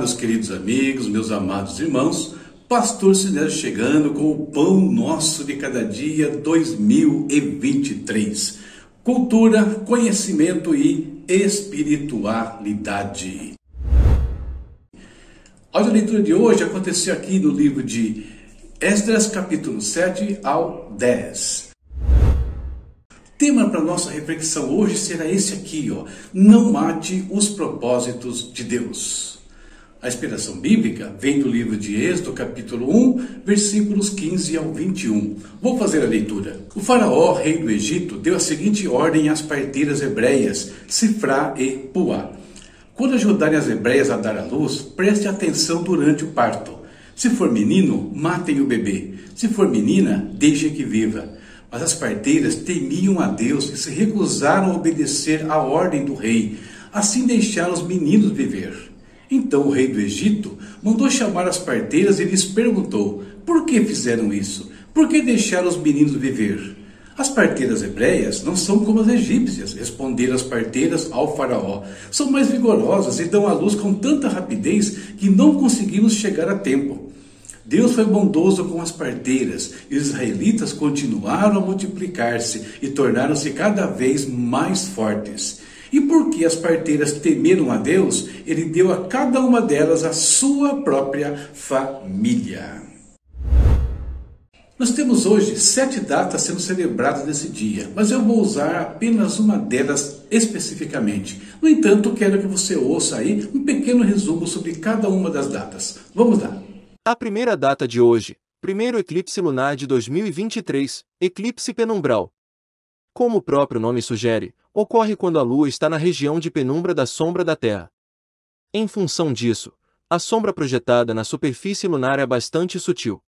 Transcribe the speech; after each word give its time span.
meus 0.00 0.14
queridos 0.14 0.50
amigos, 0.50 1.06
meus 1.06 1.30
amados 1.30 1.78
irmãos. 1.78 2.34
Pastor 2.66 3.14
Sinésio 3.14 3.50
chegando 3.50 4.14
com 4.14 4.30
o 4.30 4.46
Pão 4.46 4.80
Nosso 4.80 5.44
de 5.44 5.56
Cada 5.56 5.84
Dia 5.84 6.38
2023. 6.38 8.60
Cultura, 9.04 9.62
conhecimento 9.86 10.74
e 10.74 11.22
espiritualidade. 11.28 13.52
A 15.70 15.80
leitura 15.80 16.22
de 16.22 16.32
hoje 16.32 16.64
aconteceu 16.64 17.12
aqui 17.12 17.38
no 17.38 17.50
livro 17.50 17.82
de 17.82 18.24
Esdras, 18.80 19.26
capítulo 19.26 19.82
7 19.82 20.38
ao 20.42 20.94
10 20.96 21.68
tema 23.36 23.68
para 23.70 23.80
nossa 23.80 24.10
reflexão 24.10 24.78
hoje 24.78 24.96
será 24.98 25.24
esse 25.24 25.54
aqui, 25.54 25.90
ó. 25.90 26.04
Não 26.30 26.70
mate 26.70 27.24
os 27.30 27.48
propósitos 27.48 28.52
de 28.52 28.62
Deus. 28.62 29.39
A 30.02 30.08
inspiração 30.08 30.58
bíblica 30.58 31.14
vem 31.20 31.40
do 31.40 31.48
livro 31.50 31.76
de 31.76 31.94
Êxodo, 31.94 32.32
capítulo 32.32 32.88
1, 32.90 33.26
versículos 33.44 34.08
15 34.08 34.56
ao 34.56 34.72
21. 34.72 35.36
Vou 35.60 35.76
fazer 35.76 36.02
a 36.02 36.06
leitura. 36.06 36.58
O 36.74 36.80
faraó, 36.80 37.34
rei 37.34 37.58
do 37.58 37.70
Egito, 37.70 38.16
deu 38.16 38.34
a 38.34 38.40
seguinte 38.40 38.88
ordem 38.88 39.28
às 39.28 39.42
parteiras 39.42 40.00
hebreias, 40.00 40.72
Sifrá 40.88 41.54
e 41.58 41.72
Puá. 41.72 42.30
Quando 42.94 43.12
ajudarem 43.12 43.58
as 43.58 43.68
hebreias 43.68 44.08
a 44.08 44.16
dar 44.16 44.38
à 44.38 44.42
luz, 44.42 44.76
preste 44.76 45.28
atenção 45.28 45.82
durante 45.82 46.24
o 46.24 46.28
parto. 46.28 46.78
Se 47.14 47.28
for 47.28 47.52
menino, 47.52 48.10
matem 48.14 48.58
o 48.62 48.66
bebê. 48.66 49.16
Se 49.36 49.48
for 49.48 49.68
menina, 49.68 50.30
deixem 50.32 50.70
que 50.70 50.82
viva. 50.82 51.28
Mas 51.70 51.82
as 51.82 51.92
parteiras 51.92 52.54
temiam 52.54 53.20
a 53.20 53.26
Deus 53.26 53.68
e 53.70 53.76
se 53.76 53.90
recusaram 53.90 54.70
a 54.70 54.76
obedecer 54.76 55.44
à 55.50 55.58
ordem 55.58 56.06
do 56.06 56.14
rei. 56.14 56.56
Assim 56.90 57.26
deixaram 57.26 57.74
os 57.74 57.82
meninos 57.82 58.32
viver. 58.32 58.89
Então 59.30 59.68
o 59.68 59.70
rei 59.70 59.86
do 59.86 60.00
Egito 60.00 60.58
mandou 60.82 61.08
chamar 61.08 61.46
as 61.46 61.58
parteiras 61.58 62.18
e 62.18 62.24
lhes 62.24 62.44
perguntou: 62.44 63.22
Por 63.46 63.64
que 63.64 63.80
fizeram 63.84 64.32
isso? 64.32 64.70
Por 64.92 65.08
que 65.08 65.22
deixaram 65.22 65.68
os 65.68 65.76
meninos 65.76 66.14
viver? 66.14 66.76
As 67.16 67.28
parteiras 67.28 67.82
hebreias 67.82 68.42
não 68.42 68.56
são 68.56 68.78
como 68.84 69.00
as 69.00 69.08
egípcias, 69.08 69.74
responderam 69.74 70.34
as 70.34 70.42
parteiras 70.42 71.12
ao 71.12 71.36
faraó. 71.36 71.84
São 72.10 72.30
mais 72.30 72.48
vigorosas 72.48 73.20
e 73.20 73.26
dão 73.26 73.46
à 73.46 73.52
luz 73.52 73.74
com 73.74 73.92
tanta 73.92 74.26
rapidez 74.26 74.96
que 75.18 75.28
não 75.28 75.54
conseguimos 75.56 76.14
chegar 76.14 76.48
a 76.48 76.56
tempo. 76.56 77.12
Deus 77.62 77.92
foi 77.92 78.04
bondoso 78.04 78.64
com 78.64 78.80
as 78.80 78.90
parteiras 78.90 79.74
e 79.90 79.96
os 79.96 80.08
israelitas 80.08 80.72
continuaram 80.72 81.58
a 81.58 81.60
multiplicar-se 81.60 82.62
e 82.80 82.88
tornaram-se 82.88 83.50
cada 83.50 83.86
vez 83.86 84.26
mais 84.26 84.88
fortes. 84.88 85.60
E 85.92 86.00
porque 86.00 86.44
as 86.44 86.54
parteiras 86.54 87.12
temeram 87.12 87.70
a 87.70 87.76
Deus, 87.76 88.28
ele 88.46 88.66
deu 88.66 88.92
a 88.92 89.06
cada 89.06 89.40
uma 89.40 89.60
delas 89.60 90.04
a 90.04 90.12
sua 90.12 90.82
própria 90.82 91.50
família. 91.52 92.90
Nós 94.80 94.92
temos 94.92 95.26
hoje 95.26 95.58
sete 95.58 96.00
datas 96.00 96.40
sendo 96.40 96.58
celebradas 96.58 97.26
nesse 97.26 97.50
dia, 97.50 97.90
mas 97.94 98.10
eu 98.10 98.22
vou 98.22 98.40
usar 98.40 98.80
apenas 98.80 99.38
uma 99.38 99.58
delas 99.58 100.22
especificamente. 100.30 101.38
No 101.60 101.68
entanto, 101.68 102.14
quero 102.14 102.40
que 102.40 102.46
você 102.46 102.76
ouça 102.76 103.18
aí 103.18 103.46
um 103.52 103.62
pequeno 103.62 104.02
resumo 104.02 104.46
sobre 104.46 104.76
cada 104.76 105.06
uma 105.10 105.28
das 105.28 105.48
datas. 105.48 106.00
Vamos 106.14 106.38
lá. 106.38 106.62
A 107.06 107.14
primeira 107.14 107.58
data 107.58 107.86
de 107.86 108.00
hoje, 108.00 108.36
primeiro 108.58 108.98
eclipse 108.98 109.38
lunar 109.38 109.76
de 109.76 109.86
2023, 109.86 111.04
eclipse 111.20 111.74
penumbral. 111.74 112.32
Como 113.12 113.36
o 113.36 113.42
próprio 113.42 113.78
nome 113.78 114.00
sugere, 114.00 114.54
ocorre 114.72 115.16
quando 115.16 115.38
a 115.38 115.42
Lua 115.42 115.68
está 115.68 115.88
na 115.88 115.96
região 115.96 116.38
de 116.38 116.50
penumbra 116.50 116.94
da 116.94 117.06
sombra 117.06 117.44
da 117.44 117.56
Terra. 117.56 117.90
Em 118.72 118.86
função 118.86 119.32
disso, 119.32 119.72
a 120.08 120.18
sombra 120.18 120.52
projetada 120.52 121.12
na 121.12 121.24
superfície 121.24 121.88
lunar 121.88 122.18
é 122.18 122.26
bastante 122.26 122.78
sutil. 122.78 123.22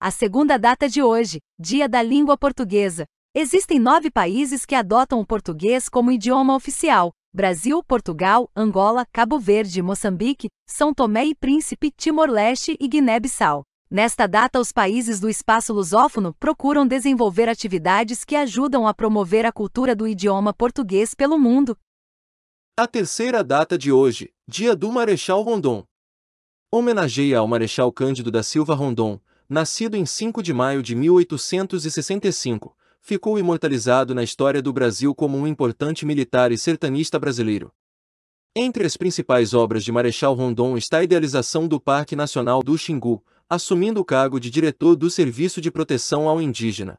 A 0.00 0.10
segunda 0.10 0.58
data 0.58 0.88
de 0.88 1.02
hoje, 1.02 1.40
Dia 1.58 1.88
da 1.88 2.02
Língua 2.02 2.36
Portuguesa. 2.36 3.06
Existem 3.34 3.78
nove 3.78 4.10
países 4.10 4.64
que 4.64 4.74
adotam 4.74 5.18
o 5.18 5.26
português 5.26 5.88
como 5.88 6.12
idioma 6.12 6.54
oficial, 6.54 7.10
Brasil, 7.32 7.82
Portugal, 7.82 8.48
Angola, 8.54 9.04
Cabo 9.12 9.40
Verde, 9.40 9.82
Moçambique, 9.82 10.48
São 10.68 10.94
Tomé 10.94 11.24
e 11.24 11.34
Príncipe, 11.34 11.90
Timor-Leste 11.90 12.76
e 12.78 12.86
Guiné-Bissau. 12.86 13.64
Nesta 13.94 14.26
data, 14.26 14.58
os 14.58 14.72
países 14.72 15.20
do 15.20 15.30
espaço 15.30 15.72
lusófono 15.72 16.34
procuram 16.40 16.84
desenvolver 16.84 17.48
atividades 17.48 18.24
que 18.24 18.34
ajudam 18.34 18.88
a 18.88 18.92
promover 18.92 19.46
a 19.46 19.52
cultura 19.52 19.94
do 19.94 20.08
idioma 20.08 20.52
português 20.52 21.14
pelo 21.14 21.38
mundo. 21.38 21.78
A 22.76 22.88
terceira 22.88 23.44
data 23.44 23.78
de 23.78 23.92
hoje, 23.92 24.32
Dia 24.48 24.74
do 24.74 24.90
Marechal 24.90 25.42
Rondon. 25.42 25.84
Homenageia 26.72 27.38
ao 27.38 27.46
Marechal 27.46 27.92
Cândido 27.92 28.32
da 28.32 28.42
Silva 28.42 28.74
Rondon, 28.74 29.20
nascido 29.48 29.96
em 29.96 30.04
5 30.04 30.42
de 30.42 30.52
maio 30.52 30.82
de 30.82 30.96
1865, 30.96 32.76
ficou 33.00 33.38
imortalizado 33.38 34.12
na 34.12 34.24
história 34.24 34.60
do 34.60 34.72
Brasil 34.72 35.14
como 35.14 35.38
um 35.38 35.46
importante 35.46 36.04
militar 36.04 36.50
e 36.50 36.58
sertanista 36.58 37.16
brasileiro. 37.16 37.72
Entre 38.56 38.84
as 38.84 38.96
principais 38.96 39.54
obras 39.54 39.84
de 39.84 39.92
Marechal 39.92 40.34
Rondon 40.34 40.76
está 40.76 40.98
a 40.98 41.04
idealização 41.04 41.68
do 41.68 41.80
Parque 41.80 42.16
Nacional 42.16 42.60
do 42.60 42.76
Xingu, 42.76 43.22
assumindo 43.54 44.00
o 44.00 44.04
cargo 44.04 44.38
de 44.38 44.50
diretor 44.50 44.96
do 44.96 45.08
Serviço 45.08 45.60
de 45.60 45.70
Proteção 45.70 46.28
ao 46.28 46.42
Indígena. 46.42 46.98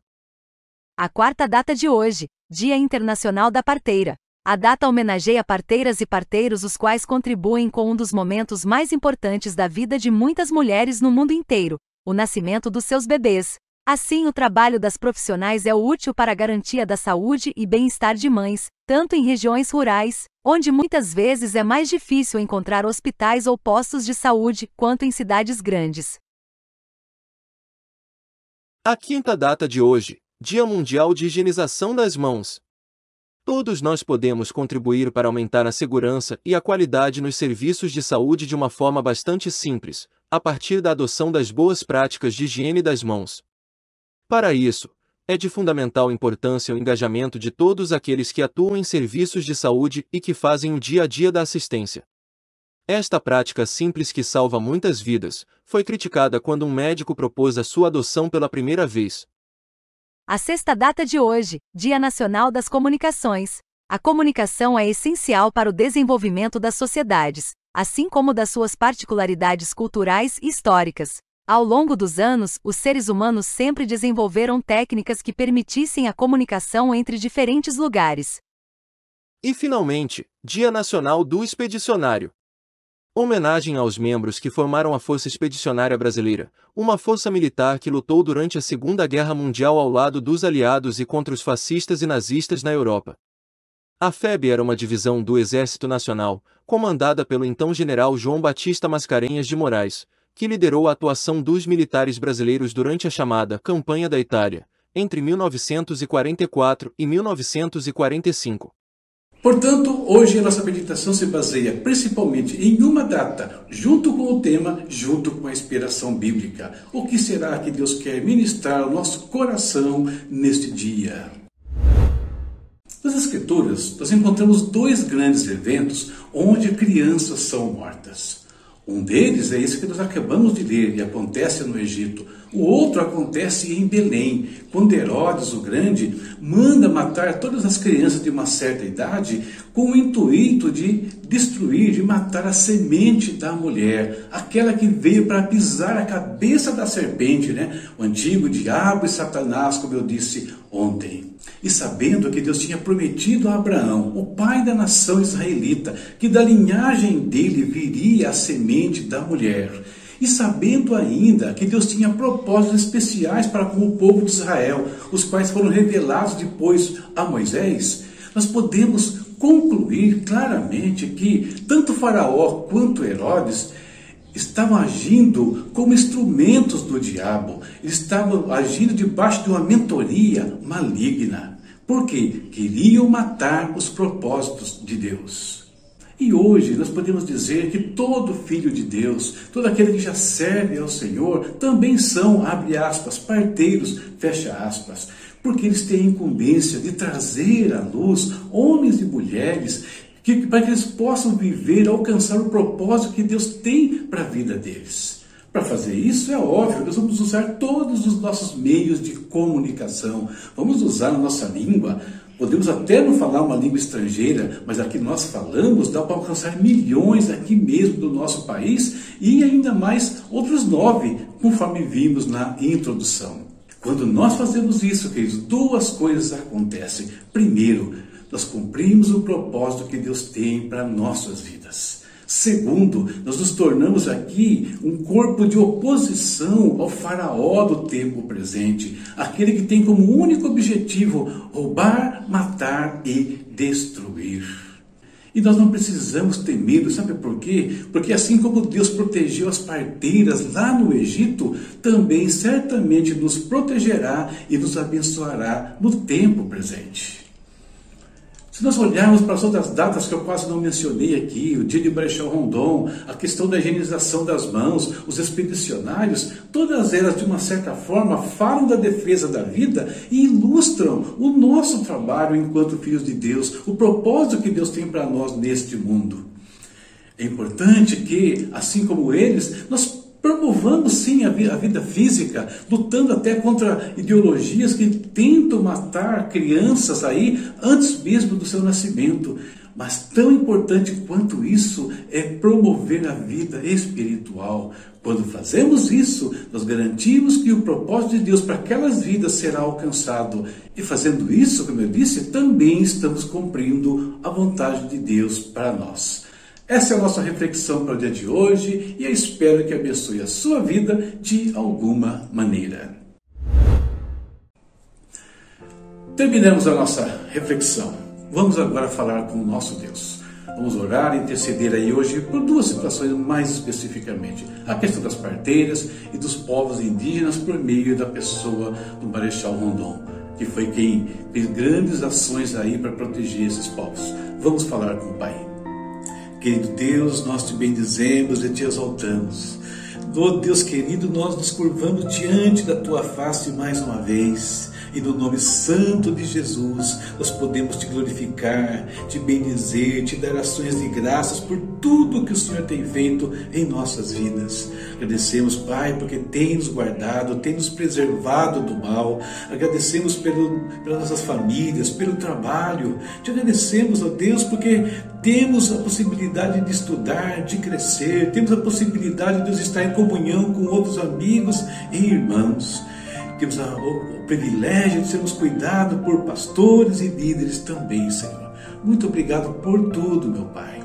A 0.98 1.10
quarta 1.10 1.48
data 1.48 1.76
de 1.76 1.90
hoje, 1.90 2.28
Dia 2.50 2.78
Internacional 2.78 3.52
da 3.52 3.62
Parteira. 3.62 4.16
A 4.46 4.56
data 4.56 4.88
homenageia 4.88 5.44
parteiras 5.44 6.02
e 6.02 6.06
parteiros 6.06 6.64
os 6.64 6.78
quais 6.78 7.06
contribuem 7.06 7.70
com 7.70 7.92
um 7.92 7.96
dos 7.96 8.14
momentos 8.14 8.64
mais 8.64 8.92
importantes 8.92 9.56
da 9.56 9.68
vida 9.68 9.98
de 9.98 10.12
muitas 10.12 10.52
mulheres 10.52 11.02
no 11.02 11.12
mundo 11.12 11.32
inteiro, 11.32 11.78
o 12.06 12.14
nascimento 12.14 12.70
dos 12.70 12.86
seus 12.86 13.06
bebês. 13.06 13.56
Assim, 13.88 14.26
o 14.26 14.34
trabalho 14.34 14.80
das 14.80 14.98
profissionais 14.98 15.66
é 15.66 15.74
útil 15.76 16.14
para 16.14 16.32
a 16.32 16.36
garantia 16.36 16.86
da 16.86 16.96
saúde 16.96 17.54
e 17.56 17.68
bem-estar 17.68 18.16
de 18.16 18.30
mães, 18.30 18.68
tanto 18.88 19.16
em 19.16 19.24
regiões 19.24 19.70
rurais, 19.70 20.26
onde 20.44 20.72
muitas 20.72 21.14
vezes 21.14 21.56
é 21.56 21.64
mais 21.64 21.90
difícil 21.90 22.40
encontrar 22.40 22.86
hospitais 22.86 23.46
ou 23.48 23.58
postos 23.58 24.06
de 24.06 24.14
saúde, 24.14 24.70
quanto 24.76 25.06
em 25.06 25.12
cidades 25.12 25.62
grandes. 25.62 26.20
A 28.88 28.96
quinta 28.96 29.36
data 29.36 29.68
de 29.68 29.82
hoje, 29.82 30.22
Dia 30.40 30.64
Mundial 30.64 31.12
de 31.12 31.26
Higienização 31.26 31.96
das 31.96 32.16
Mãos. 32.16 32.62
Todos 33.44 33.82
nós 33.82 34.04
podemos 34.04 34.52
contribuir 34.52 35.12
para 35.12 35.28
aumentar 35.28 35.66
a 35.66 35.72
segurança 35.72 36.40
e 36.46 36.54
a 36.54 36.62
qualidade 36.62 37.20
nos 37.20 37.36
serviços 37.36 37.92
de 37.92 38.04
saúde 38.04 38.46
de 38.46 38.54
uma 38.54 38.70
forma 38.70 39.02
bastante 39.02 39.50
simples, 39.50 40.08
a 40.30 40.40
partir 40.40 40.82
da 40.82 40.92
adoção 40.92 41.32
das 41.32 41.50
boas 41.50 41.82
práticas 41.82 42.36
de 42.36 42.44
higiene 42.44 42.84
das 42.84 43.02
mãos. 43.02 43.44
Para 44.28 44.54
isso, 44.54 44.88
é 45.28 45.36
de 45.36 45.50
fundamental 45.50 46.12
importância 46.12 46.76
o 46.76 46.78
engajamento 46.78 47.40
de 47.40 47.50
todos 47.50 47.92
aqueles 47.92 48.32
que 48.32 48.44
atuam 48.44 48.78
em 48.78 48.84
serviços 48.84 49.46
de 49.46 49.56
saúde 49.56 50.06
e 50.14 50.22
que 50.22 50.36
fazem 50.36 50.72
o 50.72 50.80
dia 50.80 51.06
a 51.06 51.08
dia 51.08 51.32
da 51.32 51.42
assistência. 51.42 52.06
Esta 52.88 53.20
prática 53.20 53.66
simples 53.66 54.12
que 54.12 54.24
salva 54.24 54.60
muitas 54.60 55.02
vidas 55.02 55.44
foi 55.64 55.84
criticada 55.84 56.40
quando 56.40 56.68
um 56.68 56.72
médico 56.72 57.16
propôs 57.16 57.58
a 57.58 57.64
sua 57.64 57.88
adoção 57.88 58.30
pela 58.30 58.48
primeira 58.48 58.86
vez. 58.86 59.26
A 60.28 60.38
sexta 60.38 60.76
data 60.76 61.04
de 61.04 61.20
hoje, 61.20 61.58
Dia 61.74 61.98
Nacional 61.98 62.52
das 62.52 62.70
Comunicações. 62.70 63.58
A 63.90 63.98
comunicação 63.98 64.78
é 64.78 64.88
essencial 64.88 65.52
para 65.52 65.68
o 65.68 65.74
desenvolvimento 65.74 66.60
das 66.60 66.76
sociedades, 66.76 67.54
assim 67.74 68.08
como 68.08 68.36
das 68.36 68.52
suas 68.52 68.76
particularidades 68.76 69.74
culturais 69.74 70.38
e 70.40 70.48
históricas. 70.48 71.18
Ao 71.48 71.64
longo 71.64 71.96
dos 71.96 72.20
anos, 72.20 72.60
os 72.64 72.76
seres 72.76 73.10
humanos 73.10 73.48
sempre 73.48 73.88
desenvolveram 73.88 74.62
técnicas 74.62 75.24
que 75.24 75.34
permitissem 75.34 76.08
a 76.08 76.14
comunicação 76.14 76.94
entre 76.94 77.18
diferentes 77.18 77.78
lugares. 77.78 78.38
E 79.44 79.56
finalmente, 79.56 80.24
Dia 80.44 80.70
Nacional 80.70 81.24
do 81.24 81.44
Expedicionário. 81.44 82.32
Homenagem 83.18 83.78
aos 83.78 83.98
membros 83.98 84.42
que 84.42 84.50
formaram 84.50 84.94
a 84.94 85.00
Força 85.00 85.30
Expedicionária 85.30 85.98
Brasileira, 85.98 86.52
uma 86.76 86.98
força 86.98 87.32
militar 87.32 87.80
que 87.80 87.90
lutou 87.90 88.22
durante 88.22 88.58
a 88.58 88.62
Segunda 88.62 89.08
Guerra 89.08 89.34
Mundial 89.34 89.80
ao 89.80 89.90
lado 89.90 90.20
dos 90.20 90.44
aliados 90.44 91.00
e 91.00 91.06
contra 91.06 91.34
os 91.34 91.42
fascistas 91.42 92.02
e 92.02 92.06
nazistas 92.06 92.62
na 92.62 92.74
Europa. 92.74 93.18
A 93.98 94.12
FEB 94.12 94.50
era 94.50 94.62
uma 94.62 94.76
divisão 94.76 95.24
do 95.24 95.40
Exército 95.40 95.88
Nacional, 95.88 96.44
comandada 96.66 97.24
pelo 97.24 97.46
então 97.46 97.74
general 97.74 98.18
João 98.18 98.42
Batista 98.42 98.90
Mascarenhas 98.90 99.48
de 99.48 99.56
Moraes, 99.56 100.06
que 100.34 100.46
liderou 100.46 100.90
a 100.90 100.92
atuação 100.92 101.42
dos 101.42 101.66
militares 101.66 102.20
brasileiros 102.20 102.74
durante 102.74 103.08
a 103.08 103.10
chamada 103.10 103.58
Campanha 103.58 104.10
da 104.10 104.20
Itália, 104.20 104.68
entre 104.94 105.22
1944 105.22 106.94
e 107.00 107.08
1945. 107.08 108.76
Portanto, 109.46 110.06
hoje 110.08 110.40
a 110.40 110.42
nossa 110.42 110.64
meditação 110.64 111.14
se 111.14 111.28
baseia 111.28 111.72
principalmente 111.72 112.58
em 112.60 112.82
uma 112.82 113.04
data, 113.04 113.64
junto 113.70 114.12
com 114.12 114.34
o 114.34 114.40
tema, 114.40 114.80
junto 114.90 115.30
com 115.30 115.46
a 115.46 115.52
inspiração 115.52 116.16
bíblica. 116.16 116.74
O 116.92 117.06
que 117.06 117.20
será 117.20 117.60
que 117.60 117.70
Deus 117.70 117.94
quer 117.94 118.26
ministrar 118.26 118.82
ao 118.82 118.90
nosso 118.90 119.28
coração 119.28 120.12
neste 120.32 120.72
dia? 120.72 121.30
Nas 123.04 123.16
Escrituras, 123.16 123.96
nós 124.00 124.12
encontramos 124.12 124.64
dois 124.64 125.04
grandes 125.04 125.48
eventos 125.48 126.12
onde 126.34 126.70
crianças 126.70 127.42
são 127.42 127.72
mortas. 127.72 128.46
Um 128.88 129.04
deles 129.04 129.52
é 129.52 129.62
esse 129.62 129.80
que 129.80 129.86
nós 129.86 130.00
acabamos 130.00 130.56
de 130.56 130.64
ler 130.64 130.96
e 130.96 131.04
acontece 131.04 131.64
no 131.64 131.78
Egito. 131.78 132.26
O 132.56 132.62
outro 132.62 133.02
acontece 133.02 133.74
em 133.74 133.86
Belém, 133.86 134.48
quando 134.72 134.94
Herodes 134.94 135.52
o 135.52 135.60
Grande 135.60 136.16
manda 136.42 136.88
matar 136.88 137.38
todas 137.38 137.66
as 137.66 137.78
crianças 137.78 138.24
de 138.24 138.30
uma 138.30 138.46
certa 138.46 138.86
idade 138.86 139.44
com 139.74 139.92
o 139.92 139.96
intuito 139.96 140.72
de 140.72 141.04
destruir, 141.28 141.92
de 141.92 142.02
matar 142.02 142.48
a 142.48 142.54
semente 142.54 143.34
da 143.34 143.52
mulher, 143.52 144.30
aquela 144.32 144.72
que 144.72 144.88
veio 144.88 145.26
para 145.26 145.44
pisar 145.44 145.98
a 145.98 146.06
cabeça 146.06 146.72
da 146.72 146.88
serpente, 146.88 147.52
né? 147.52 147.82
O 147.98 148.04
antigo 148.04 148.48
diabo 148.48 149.06
e 149.06 149.10
Satanás, 149.10 149.76
como 149.76 149.94
eu 149.94 150.04
disse 150.04 150.54
ontem. 150.72 151.36
E 151.62 151.70
sabendo 151.70 152.32
que 152.32 152.40
Deus 152.40 152.60
tinha 152.60 152.78
prometido 152.78 153.50
a 153.50 153.56
Abraão, 153.56 154.14
o 154.16 154.28
pai 154.28 154.64
da 154.64 154.74
nação 154.74 155.22
israelita, 155.22 155.94
que 156.18 156.30
da 156.30 156.42
linhagem 156.42 157.20
dele 157.20 157.64
viria 157.64 158.30
a 158.30 158.34
semente 158.34 159.02
da 159.02 159.20
mulher, 159.20 159.72
e 160.20 160.28
sabendo 160.28 160.96
ainda 160.96 161.54
que 161.54 161.66
Deus 161.66 161.88
tinha 161.88 162.10
propósitos 162.10 162.82
especiais 162.82 163.48
para 163.48 163.66
com 163.66 163.88
o 163.88 163.98
povo 163.98 164.26
de 164.26 164.32
Israel, 164.32 164.88
os 165.12 165.24
quais 165.24 165.52
foram 165.52 165.70
revelados 165.70 166.36
depois 166.36 166.96
a 167.16 167.26
Moisés, 167.26 168.06
nós 168.34 168.46
podemos 168.46 169.20
concluir 169.38 170.22
claramente 170.26 171.08
que 171.08 171.62
tanto 171.68 171.94
Faraó 171.94 172.64
quanto 172.70 173.04
Herodes 173.04 173.74
estavam 174.34 174.78
agindo 174.78 175.68
como 175.74 175.94
instrumentos 175.94 176.82
do 176.82 177.00
diabo, 177.00 177.62
estavam 177.84 178.52
agindo 178.52 178.94
debaixo 178.94 179.44
de 179.44 179.50
uma 179.50 179.62
mentoria 179.62 180.58
maligna, 180.62 181.58
porque 181.88 182.28
queriam 182.52 183.08
matar 183.08 183.74
os 183.78 183.88
propósitos 183.88 184.82
de 184.84 184.96
Deus. 184.96 185.65
E 186.18 186.34
hoje 186.34 186.76
nós 186.76 186.88
podemos 186.88 187.26
dizer 187.26 187.70
que 187.70 187.78
todo 187.78 188.34
filho 188.34 188.72
de 188.72 188.84
Deus, 188.84 189.36
todo 189.52 189.68
aquele 189.68 189.94
que 189.94 190.00
já 190.00 190.14
serve 190.14 190.78
ao 190.78 190.88
Senhor, 190.88 191.46
também 191.60 191.98
são, 191.98 192.46
abre 192.46 192.78
aspas, 192.78 193.18
parteiros, 193.18 194.00
fecha 194.18 194.54
aspas, 194.54 195.10
porque 195.44 195.66
eles 195.66 195.84
têm 195.84 196.00
a 196.00 196.04
incumbência 196.06 196.80
de 196.80 196.94
trazer 196.94 197.74
à 197.74 197.82
luz 197.82 198.32
homens 198.50 199.02
e 199.02 199.06
mulheres 199.06 199.84
que, 200.24 200.48
para 200.48 200.62
que 200.62 200.70
eles 200.70 200.86
possam 200.86 201.36
viver, 201.36 201.88
alcançar 201.88 202.40
o 202.40 202.50
propósito 202.50 203.14
que 203.14 203.22
Deus 203.22 203.48
tem 203.48 204.08
para 204.08 204.22
a 204.22 204.28
vida 204.28 204.56
deles. 204.56 205.24
Para 205.52 205.64
fazer 205.64 205.94
isso, 205.94 206.32
é 206.32 206.38
óbvio, 206.38 206.86
nós 206.86 206.96
vamos 206.96 207.22
usar 207.22 207.44
todos 207.60 208.08
os 208.08 208.20
nossos 208.20 208.58
meios 208.58 209.02
de 209.02 209.12
comunicação, 209.12 210.28
vamos 210.56 210.82
usar 210.82 211.10
a 211.10 211.18
nossa 211.18 211.46
língua, 211.46 212.02
Podemos 212.38 212.68
até 212.68 213.02
não 213.02 213.18
falar 213.18 213.42
uma 213.42 213.56
língua 213.56 213.78
estrangeira, 213.78 214.62
mas 214.66 214.80
aqui 214.80 214.98
nós 215.00 215.26
falamos, 215.26 215.90
dá 215.90 216.02
para 216.02 216.16
alcançar 216.18 216.62
milhões 216.62 217.30
aqui 217.30 217.56
mesmo 217.56 217.98
do 217.98 218.10
nosso 218.10 218.46
país 218.46 218.96
e 219.22 219.44
ainda 219.44 219.74
mais 219.74 220.24
outros 220.30 220.66
nove, 220.66 221.18
conforme 221.42 221.84
vimos 221.84 222.28
na 222.28 222.58
introdução. 222.60 223.46
Quando 223.80 224.06
nós 224.06 224.36
fazemos 224.36 224.84
isso, 224.84 225.12
queridos, 225.12 225.38
duas 225.38 225.92
coisas 225.92 226.34
acontecem. 226.34 227.08
Primeiro, 227.32 227.94
nós 228.32 228.44
cumprimos 228.44 229.12
o 229.12 229.22
propósito 229.22 229.88
que 229.88 229.98
Deus 229.98 230.24
tem 230.24 230.68
para 230.68 230.86
nossas 230.86 231.40
vidas. 231.40 232.05
Segundo, 232.28 233.08
nós 233.24 233.40
nos 233.40 233.52
tornamos 233.52 234.08
aqui 234.08 234.76
um 234.84 234.98
corpo 234.98 235.48
de 235.48 235.58
oposição 235.58 236.82
ao 236.82 236.90
faraó 236.90 237.66
do 237.66 237.88
tempo 237.88 238.24
presente, 238.24 238.98
aquele 239.16 239.54
que 239.54 239.64
tem 239.64 239.84
como 239.84 240.18
único 240.18 240.48
objetivo 240.48 241.50
roubar, 241.54 242.26
matar 242.28 243.02
e 243.06 243.46
destruir. 243.52 244.66
E 245.36 245.42
nós 245.42 245.58
não 245.58 245.70
precisamos 245.70 246.38
ter 246.38 246.58
medo, 246.58 246.90
sabe 246.90 247.14
por 247.14 247.38
quê? 247.40 247.70
Porque 247.92 248.14
assim 248.14 248.38
como 248.38 248.66
Deus 248.66 248.90
protegeu 248.90 249.50
as 249.50 249.58
parteiras 249.58 250.54
lá 250.54 250.72
no 250.72 250.94
Egito, 250.94 251.54
também 251.82 252.30
certamente 252.30 253.14
nos 253.14 253.38
protegerá 253.38 254.32
e 254.50 254.58
nos 254.58 254.78
abençoará 254.78 255.76
no 255.82 255.92
tempo 255.92 256.46
presente. 256.46 257.25
Se 258.56 258.64
nós 258.64 258.78
olharmos 258.78 259.20
para 259.20 259.34
as 259.34 259.44
outras 259.44 259.70
datas 259.72 260.08
que 260.08 260.14
eu 260.14 260.22
quase 260.22 260.48
não 260.48 260.62
mencionei 260.62 261.14
aqui, 261.14 261.58
o 261.60 261.64
dia 261.66 261.82
de 261.82 261.90
Brechão 261.90 262.30
Rondon, 262.30 262.90
a 263.06 263.14
questão 263.14 263.48
da 263.50 263.60
higienização 263.60 264.24
das 264.24 264.50
mãos, 264.50 264.94
os 265.06 265.20
expedicionários, 265.20 266.32
todas 266.54 266.94
elas, 266.94 267.18
de 267.18 267.26
uma 267.26 267.38
certa 267.38 267.74
forma, 267.74 268.18
falam 268.18 268.66
da 268.66 268.78
defesa 268.78 269.28
da 269.28 269.44
vida 269.44 269.94
e 270.10 270.24
ilustram 270.24 271.04
o 271.20 271.32
nosso 271.32 271.84
trabalho 271.84 272.34
enquanto 272.34 272.78
filhos 272.78 273.04
de 273.04 273.14
Deus, 273.14 273.54
o 273.68 273.76
propósito 273.76 274.42
que 274.42 274.50
Deus 274.50 274.70
tem 274.70 274.88
para 274.88 275.06
nós 275.06 275.36
neste 275.36 275.76
mundo. 275.76 276.24
É 277.18 277.26
importante 277.26 277.98
que, 277.98 278.48
assim 278.54 278.86
como 278.86 279.14
eles, 279.14 279.70
nós 279.70 280.05
Promovamos 280.26 280.94
sim 280.94 281.24
a 281.24 281.30
vida 281.30 281.82
física, 281.82 282.50
lutando 282.68 283.14
até 283.14 283.36
contra 283.36 283.94
ideologias 283.96 284.74
que 284.74 284.88
tentam 284.90 285.62
matar 285.62 286.30
crianças 286.30 287.04
aí 287.04 287.48
antes 287.62 288.02
mesmo 288.02 288.36
do 288.36 288.44
seu 288.44 288.64
nascimento. 288.64 289.38
Mas 289.76 290.10
tão 290.16 290.32
importante 290.32 290.94
quanto 291.08 291.46
isso 291.46 291.92
é 292.12 292.24
promover 292.24 293.08
a 293.08 293.14
vida 293.14 293.62
espiritual. 293.64 294.74
Quando 295.04 295.24
fazemos 295.26 295.92
isso, 295.92 296.34
nós 296.52 296.64
garantimos 296.64 297.38
que 297.38 297.52
o 297.52 297.62
propósito 297.62 298.18
de 298.18 298.24
Deus 298.24 298.42
para 298.42 298.56
aquelas 298.56 299.04
vidas 299.04 299.34
será 299.34 299.60
alcançado. 299.60 300.46
E 300.76 300.82
fazendo 300.82 301.32
isso, 301.32 301.68
como 301.68 301.82
eu 301.82 301.88
disse, 301.88 302.32
também 302.32 302.82
estamos 302.82 303.24
cumprindo 303.26 304.16
a 304.24 304.30
vontade 304.32 304.90
de 304.90 304.98
Deus 304.98 305.38
para 305.38 305.72
nós. 305.72 306.25
Essa 306.68 306.96
é 306.96 306.98
a 306.98 307.02
nossa 307.02 307.22
reflexão 307.22 307.86
para 307.86 307.94
o 307.94 307.98
dia 307.98 308.10
de 308.10 308.28
hoje 308.28 308.96
e 308.98 309.06
eu 309.06 309.12
espero 309.12 309.64
que 309.66 309.74
abençoe 309.74 310.20
a 310.20 310.26
sua 310.26 310.60
vida 310.60 311.14
de 311.22 311.52
alguma 311.56 312.28
maneira. 312.34 312.98
Terminamos 316.16 316.66
a 316.66 316.74
nossa 316.74 317.22
reflexão. 317.32 317.94
Vamos 318.32 318.58
agora 318.58 318.88
falar 318.88 319.28
com 319.28 319.40
o 319.40 319.46
nosso 319.46 319.76
Deus. 319.76 320.22
Vamos 320.48 320.76
orar 320.76 321.16
e 321.16 321.20
interceder 321.20 321.72
aí 321.74 321.94
hoje 321.94 322.20
por 322.22 322.42
duas 322.42 322.66
situações 322.66 323.12
mais 323.12 323.52
especificamente. 323.52 324.44
A 324.66 324.74
questão 324.74 325.04
das 325.04 325.14
parteiras 325.14 325.88
e 326.12 326.18
dos 326.18 326.34
povos 326.34 326.80
indígenas 326.80 327.38
por 327.38 327.60
meio 327.60 327.96
da 327.96 328.08
pessoa 328.08 328.72
do 329.00 329.06
Marechal 329.06 329.54
Rondon, 329.54 330.02
que 330.36 330.46
foi 330.46 330.72
quem 330.72 331.10
fez 331.32 331.46
grandes 331.46 332.02
ações 332.02 332.56
aí 332.56 332.76
para 332.76 332.92
proteger 332.92 333.46
esses 333.46 333.68
povos. 333.68 334.16
Vamos 334.40 334.64
falar 334.64 334.96
com 334.96 335.12
o 335.12 335.14
Pai. 335.14 335.55
Querido 336.46 336.76
Deus, 336.76 337.26
nós 337.26 337.48
te 337.48 337.56
bendizemos 337.56 338.46
e 338.46 338.50
te 338.50 338.64
exaltamos. 338.64 339.58
Oh 340.16 340.38
Deus 340.38 340.62
querido, 340.62 341.10
nós 341.10 341.36
nos 341.36 341.50
curvamos 341.50 342.16
diante 342.16 342.62
da 342.62 342.76
tua 342.76 343.04
face 343.04 343.50
mais 343.50 343.82
uma 343.82 344.00
vez 344.04 344.72
e 344.96 345.02
no 345.02 345.14
nome 345.14 345.38
santo 345.38 346.10
de 346.10 346.24
Jesus, 346.24 347.00
nós 347.20 347.30
podemos 347.30 347.76
te 347.76 347.86
glorificar, 347.86 348.88
te 349.10 349.20
bendizer, 349.20 350.06
te 350.06 350.16
dar 350.16 350.38
ações 350.38 350.80
de 350.80 350.88
graças 350.88 351.38
por 351.42 351.58
tudo 351.82 352.24
que 352.24 352.32
o 352.32 352.36
Senhor 352.36 352.62
tem 352.62 352.82
feito 352.86 353.30
em 353.54 353.66
nossas 353.66 354.14
vidas. 354.14 354.72
Agradecemos, 354.94 355.58
Pai, 355.58 355.98
porque 356.00 356.18
tem 356.18 356.56
nos 356.56 356.70
guardado, 356.70 357.36
tem 357.36 357.56
nos 357.56 357.68
preservado 357.68 358.62
do 358.62 358.76
mal. 358.76 359.20
Agradecemos 359.52 360.16
pelo, 360.16 360.62
pelas 360.86 361.02
nossas 361.02 361.22
famílias, 361.22 361.90
pelo 361.90 362.16
trabalho. 362.16 362.98
Te 363.22 363.32
agradecemos, 363.32 364.02
ó 364.02 364.08
Deus, 364.08 364.46
porque 364.46 364.86
temos 365.22 365.74
a 365.74 365.78
possibilidade 365.80 366.62
de 366.62 366.72
estudar, 366.72 367.44
de 367.44 367.58
crescer, 367.58 368.32
temos 368.32 368.54
a 368.54 368.58
possibilidade 368.58 369.52
de 369.52 369.62
estar 369.62 369.84
em 369.84 369.92
comunhão 369.92 370.54
com 370.54 370.66
outros 370.68 370.98
amigos 370.98 371.62
e 371.92 371.98
irmãos 371.98 372.82
temos 373.36 373.58
o, 373.58 374.26
privilégio 374.26 375.02
de 375.02 375.08
sermos 375.08 375.34
cuidados 375.34 376.00
por 376.02 376.22
pastores 376.22 377.02
e 377.02 377.08
líderes 377.08 377.60
também, 377.60 378.10
Senhor. 378.10 378.52
Muito 378.84 379.08
obrigado 379.08 379.54
por 379.56 379.90
tudo, 379.90 380.28
meu 380.28 380.46
Pai. 380.46 380.82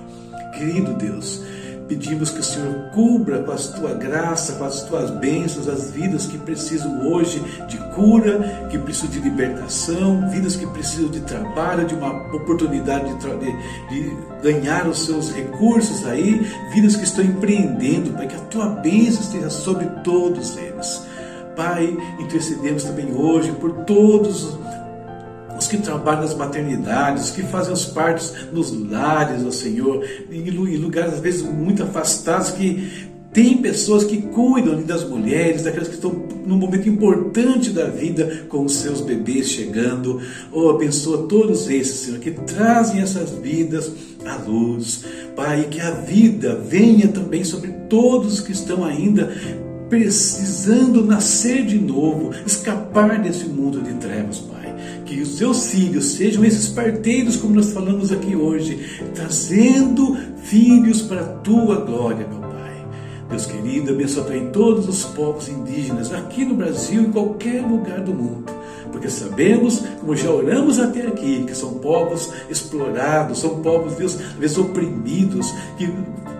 Querido 0.57 0.93
Deus, 0.95 1.43
pedimos 1.89 2.31
que 2.31 2.41
o 2.41 2.45
Senhor 2.45 2.91
cubra 2.95 3.43
com 3.43 3.53
a 3.53 3.57
tua 3.57 3.95
graça, 3.95 4.55
com 4.55 4.65
as 4.65 4.83
tuas 4.83 5.11
bênçãos, 5.11 5.69
as 5.69 5.91
vidas 5.91 6.27
que 6.27 6.39
precisam 6.39 7.09
hoje 7.11 7.43
de 7.67 7.79
cura, 7.95 8.67
que 8.71 8.79
precisam 8.79 9.11
de 9.11 9.21
libertação, 9.21 10.29
vidas 10.31 10.57
que 10.57 10.67
precisam 10.67 11.09
de 11.09 11.21
trabalho, 11.21 11.87
de 11.87 11.95
uma 11.95 12.11
oportunidade 12.35 13.13
de, 13.15 13.29
de, 13.29 13.51
de 13.89 14.17
ganhar 14.43 14.87
os 14.87 15.05
seus 15.07 15.33
recursos 15.33 16.07
aí, 16.07 16.47
vidas 16.75 16.95
que 16.97 17.05
estão 17.05 17.25
empreendendo, 17.25 18.13
para 18.13 18.27
que 18.27 18.37
a 18.37 18.41
tua 18.41 18.67
bênção 18.67 19.23
esteja 19.23 19.51
sobre 19.51 19.87
todos 20.05 20.57
eles. 20.59 21.03
Pai, 21.57 21.97
intercedemos 22.19 22.85
também 22.85 23.13
hoje 23.15 23.53
por 23.53 23.85
todos 23.85 24.59
os 25.59 25.67
que 25.67 25.77
trabalham 25.77 26.23
nas 26.23 26.35
maternidades, 26.35 27.31
que 27.31 27.43
fazem 27.43 27.73
os 27.73 27.85
partos 27.85 28.33
nos 28.51 28.73
lares, 28.91 29.45
ó 29.45 29.51
Senhor, 29.51 30.03
em 30.31 30.51
lugares 30.51 31.15
às 31.15 31.21
vezes 31.21 31.43
muito 31.43 31.83
afastados, 31.83 32.51
que 32.51 33.11
Tem 33.33 33.59
pessoas 33.59 34.03
que 34.03 34.23
cuidam 34.23 34.83
das 34.83 35.05
mulheres, 35.09 35.63
daquelas 35.63 35.87
que 35.87 35.95
estão 35.95 36.11
num 36.45 36.57
momento 36.57 36.89
importante 36.89 37.71
da 37.71 37.85
vida 37.85 38.45
com 38.49 38.65
os 38.65 38.75
seus 38.75 39.01
bebês 39.01 39.49
chegando. 39.49 40.21
Oh, 40.51 40.71
abençoa 40.71 41.29
todos 41.29 41.71
esses, 41.71 41.95
Senhor, 42.01 42.19
que 42.19 42.33
trazem 42.33 43.01
essas 43.01 43.31
vidas 43.31 43.93
à 44.27 44.35
luz. 44.35 45.05
Pai, 45.37 45.69
que 45.71 45.81
a 45.81 45.93
vida 45.93 46.57
venha 46.57 47.07
também 47.07 47.45
sobre 47.45 47.71
todos 47.89 48.41
que 48.41 48.51
estão 48.51 48.85
ainda 48.85 49.33
precisando 49.91 51.05
nascer 51.05 51.67
de 51.67 51.79
novo, 51.79 52.31
escapar 52.47 53.21
desse 53.21 53.45
mundo 53.47 53.83
de 53.83 53.93
trevas, 53.95 54.39
Pai. 54.39 54.75
Que 55.05 55.21
os 55.21 55.37
seus 55.37 55.67
filhos 55.67 56.13
sejam 56.13 56.45
esses 56.45 56.69
parteiros, 56.69 57.37
como 57.37 57.57
nós 57.57 57.73
falamos 57.73 58.13
aqui 58.13 58.37
hoje, 58.37 59.03
trazendo 59.15 60.17
filhos 60.45 61.03
para 61.03 61.21
a 61.21 61.29
tua 61.39 61.85
glória, 61.85 62.27
meu 62.27 62.39
Pai. 62.39 62.87
Deus 63.29 63.47
querido, 63.47 63.91
abençoa 63.91 64.25
também 64.25 64.51
todos 64.51 64.89
os 64.89 65.05
povos 65.05 65.49
indígenas 65.49 66.13
aqui 66.13 66.45
no 66.45 66.55
Brasil 66.55 67.03
e 67.03 67.07
em 67.07 67.13
qualquer 67.13 67.61
lugar 67.61 68.01
do 68.01 68.15
mundo 68.15 68.61
porque 68.91 69.09
sabemos, 69.09 69.85
como 70.01 70.17
já 70.17 70.31
oramos 70.31 70.79
até 70.81 71.07
aqui, 71.07 71.45
que 71.45 71.55
são 71.55 71.75
povos 71.75 72.33
explorados, 72.51 73.39
são 73.39 73.63
povos, 73.63 73.95
Deus, 73.95 74.17
às 74.17 74.35
vezes 74.35 74.59
oprimidos, 74.59 75.55
que, 75.79 75.89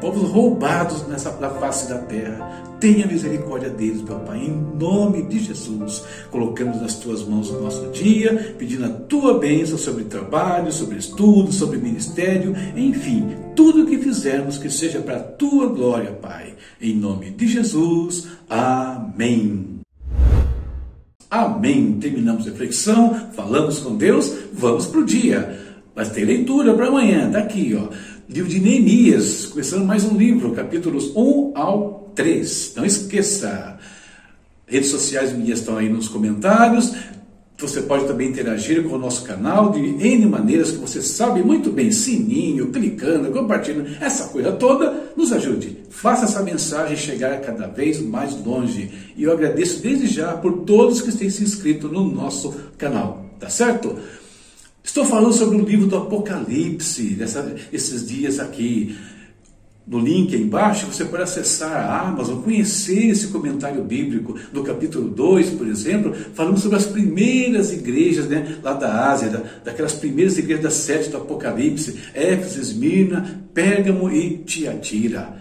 povos 0.01 0.29
roubados 0.29 1.07
nessa, 1.07 1.31
na 1.41 1.49
face 1.51 1.89
da 1.89 1.99
terra. 1.99 2.70
Tenha 2.81 3.07
misericórdia 3.07 3.69
deles, 3.69 4.01
meu 4.01 4.21
Pai, 4.21 4.39
em 4.39 4.79
nome 4.79 5.21
de 5.25 5.39
Jesus. 5.39 6.03
Colocamos 6.31 6.81
nas 6.81 6.95
tuas 6.95 7.23
mãos 7.23 7.51
o 7.51 7.61
nosso 7.61 7.91
dia, 7.91 8.55
pedindo 8.59 8.87
a 8.87 8.89
tua 8.89 9.39
bênção 9.39 9.77
sobre 9.77 10.05
trabalho, 10.05 10.73
sobre 10.73 10.97
estudo, 10.97 11.53
sobre 11.53 11.77
ministério, 11.77 12.57
enfim, 12.75 13.37
tudo 13.55 13.83
o 13.83 13.87
que 13.87 13.99
fizermos 13.99 14.57
que 14.57 14.71
seja 14.71 15.01
para 15.01 15.17
a 15.17 15.23
tua 15.23 15.67
glória, 15.67 16.13
Pai. 16.13 16.55
Em 16.81 16.97
nome 16.97 17.29
de 17.29 17.49
Jesus. 17.49 18.29
Amém. 18.49 19.81
Amém. 21.31 21.99
Terminamos 22.01 22.47
a 22.47 22.51
reflexão, 22.51 23.29
falamos 23.35 23.79
com 23.81 23.95
Deus, 23.95 24.33
vamos 24.55 24.87
para 24.87 25.01
o 25.01 25.05
dia. 25.05 25.61
Mas 25.95 26.09
tem 26.09 26.25
leitura 26.25 26.73
para 26.73 26.87
amanhã, 26.87 27.27
está 27.27 27.41
aqui, 27.41 27.79
ó. 27.79 27.93
Livro 28.27 28.49
de 28.49 28.59
Neemias, 28.59 29.47
começando 29.47 29.85
mais 29.85 30.03
um 30.05 30.17
livro, 30.17 30.53
capítulos 30.53 31.13
1 31.15 31.53
ao 31.55 32.00
3. 32.15 32.75
Não 32.77 32.85
esqueça. 32.85 33.79
Redes 34.67 34.91
sociais 34.91 35.33
minhas 35.33 35.61
estão 35.61 35.77
aí 35.77 35.89
nos 35.89 36.09
comentários. 36.09 36.93
Você 37.61 37.83
pode 37.83 38.07
também 38.07 38.31
interagir 38.31 38.83
com 38.85 38.95
o 38.95 38.99
nosso 38.99 39.23
canal 39.25 39.71
de 39.71 39.81
N 39.81 40.25
maneiras 40.27 40.71
que 40.71 40.79
você 40.79 41.03
sabe 41.03 41.43
muito 41.43 41.71
bem, 41.71 41.93
sininho, 41.93 42.69
clicando, 42.69 43.31
compartilhando, 43.31 43.91
essa 44.01 44.29
coisa 44.29 44.51
toda, 44.53 45.13
nos 45.15 45.31
ajude. 45.31 45.77
Faça 45.91 46.25
essa 46.25 46.43
mensagem 46.43 46.97
chegar 46.97 47.39
cada 47.43 47.67
vez 47.67 48.01
mais 48.01 48.35
longe. 48.43 48.91
E 49.15 49.25
eu 49.25 49.33
agradeço 49.33 49.83
desde 49.83 50.07
já 50.07 50.33
por 50.33 50.61
todos 50.61 51.03
que 51.03 51.13
têm 51.13 51.29
se 51.29 51.43
inscrito 51.43 51.87
no 51.89 52.11
nosso 52.11 52.55
canal, 52.79 53.27
tá 53.39 53.51
certo? 53.51 53.99
Estou 54.83 55.05
falando 55.05 55.35
sobre 55.35 55.59
o 55.59 55.65
livro 55.65 55.87
do 55.87 55.97
Apocalipse, 55.99 57.11
dessa, 57.11 57.55
esses 57.71 58.09
dias 58.09 58.41
aqui 58.41 58.97
no 59.91 59.99
link 59.99 60.33
aí 60.37 60.41
embaixo, 60.41 60.87
você 60.87 61.05
pode 61.05 61.25
acessar 61.25 61.73
a 61.73 62.09
Amazon, 62.09 62.43
conhecer 62.43 63.09
esse 63.09 63.27
comentário 63.27 63.83
bíblico 63.83 64.39
do 64.53 64.63
capítulo 64.63 65.11
2, 65.11 65.51
por 65.51 65.67
exemplo, 65.67 66.15
falando 66.33 66.61
sobre 66.61 66.77
as 66.77 66.87
primeiras 66.87 67.73
igrejas 67.73 68.27
né, 68.29 68.59
lá 68.63 68.73
da 68.73 69.11
Ásia, 69.11 69.31
da, 69.31 69.43
daquelas 69.65 69.93
primeiras 69.93 70.39
igrejas 70.39 70.63
das 70.63 70.75
sete 70.75 71.11
do 71.11 71.17
Apocalipse, 71.17 71.99
Éfeso, 72.15 72.61
Esmirna, 72.61 73.43
Pérgamo 73.53 74.09
e 74.13 74.39
Tiatira. 74.39 75.37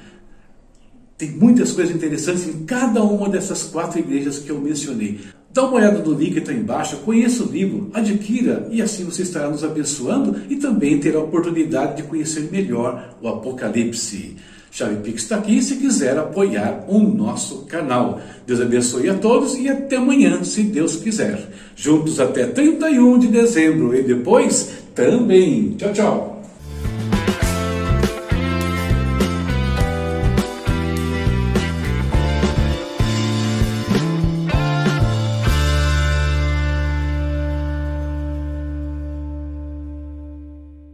Tem 1.15 1.29
muitas 1.29 1.71
coisas 1.71 1.95
interessantes 1.95 2.47
em 2.47 2.65
cada 2.65 3.03
uma 3.03 3.29
dessas 3.29 3.65
quatro 3.65 3.99
igrejas 3.99 4.39
que 4.39 4.49
eu 4.49 4.59
mencionei. 4.59 5.19
Dá 5.59 5.65
uma 5.65 5.75
olhada 5.75 5.99
no 5.99 6.13
link 6.13 6.31
que 6.31 6.39
está 6.39 6.53
embaixo, 6.53 6.95
conheça 7.03 7.43
o 7.43 7.51
livro, 7.51 7.91
adquira 7.93 8.65
e 8.71 8.81
assim 8.81 9.03
você 9.03 9.23
estará 9.23 9.49
nos 9.49 9.61
abençoando 9.61 10.39
e 10.49 10.55
também 10.55 10.97
terá 11.01 11.19
a 11.19 11.23
oportunidade 11.23 11.97
de 11.97 12.03
conhecer 12.03 12.47
melhor 12.49 13.17
o 13.21 13.27
Apocalipse. 13.27 14.37
Chave 14.71 14.95
Pix 15.03 15.23
está 15.23 15.35
aqui 15.35 15.61
se 15.61 15.75
quiser 15.75 16.17
apoiar 16.17 16.85
o 16.87 16.99
nosso 16.99 17.65
canal. 17.65 18.21
Deus 18.47 18.61
abençoe 18.61 19.09
a 19.09 19.15
todos 19.15 19.53
e 19.55 19.67
até 19.67 19.97
amanhã, 19.97 20.45
se 20.45 20.63
Deus 20.63 20.95
quiser. 20.95 21.49
Juntos 21.75 22.21
até 22.21 22.45
31 22.45 23.19
de 23.19 23.27
dezembro 23.27 23.93
e 23.93 24.01
depois 24.01 24.69
também. 24.95 25.75
Tchau, 25.77 25.91
tchau. 25.91 26.38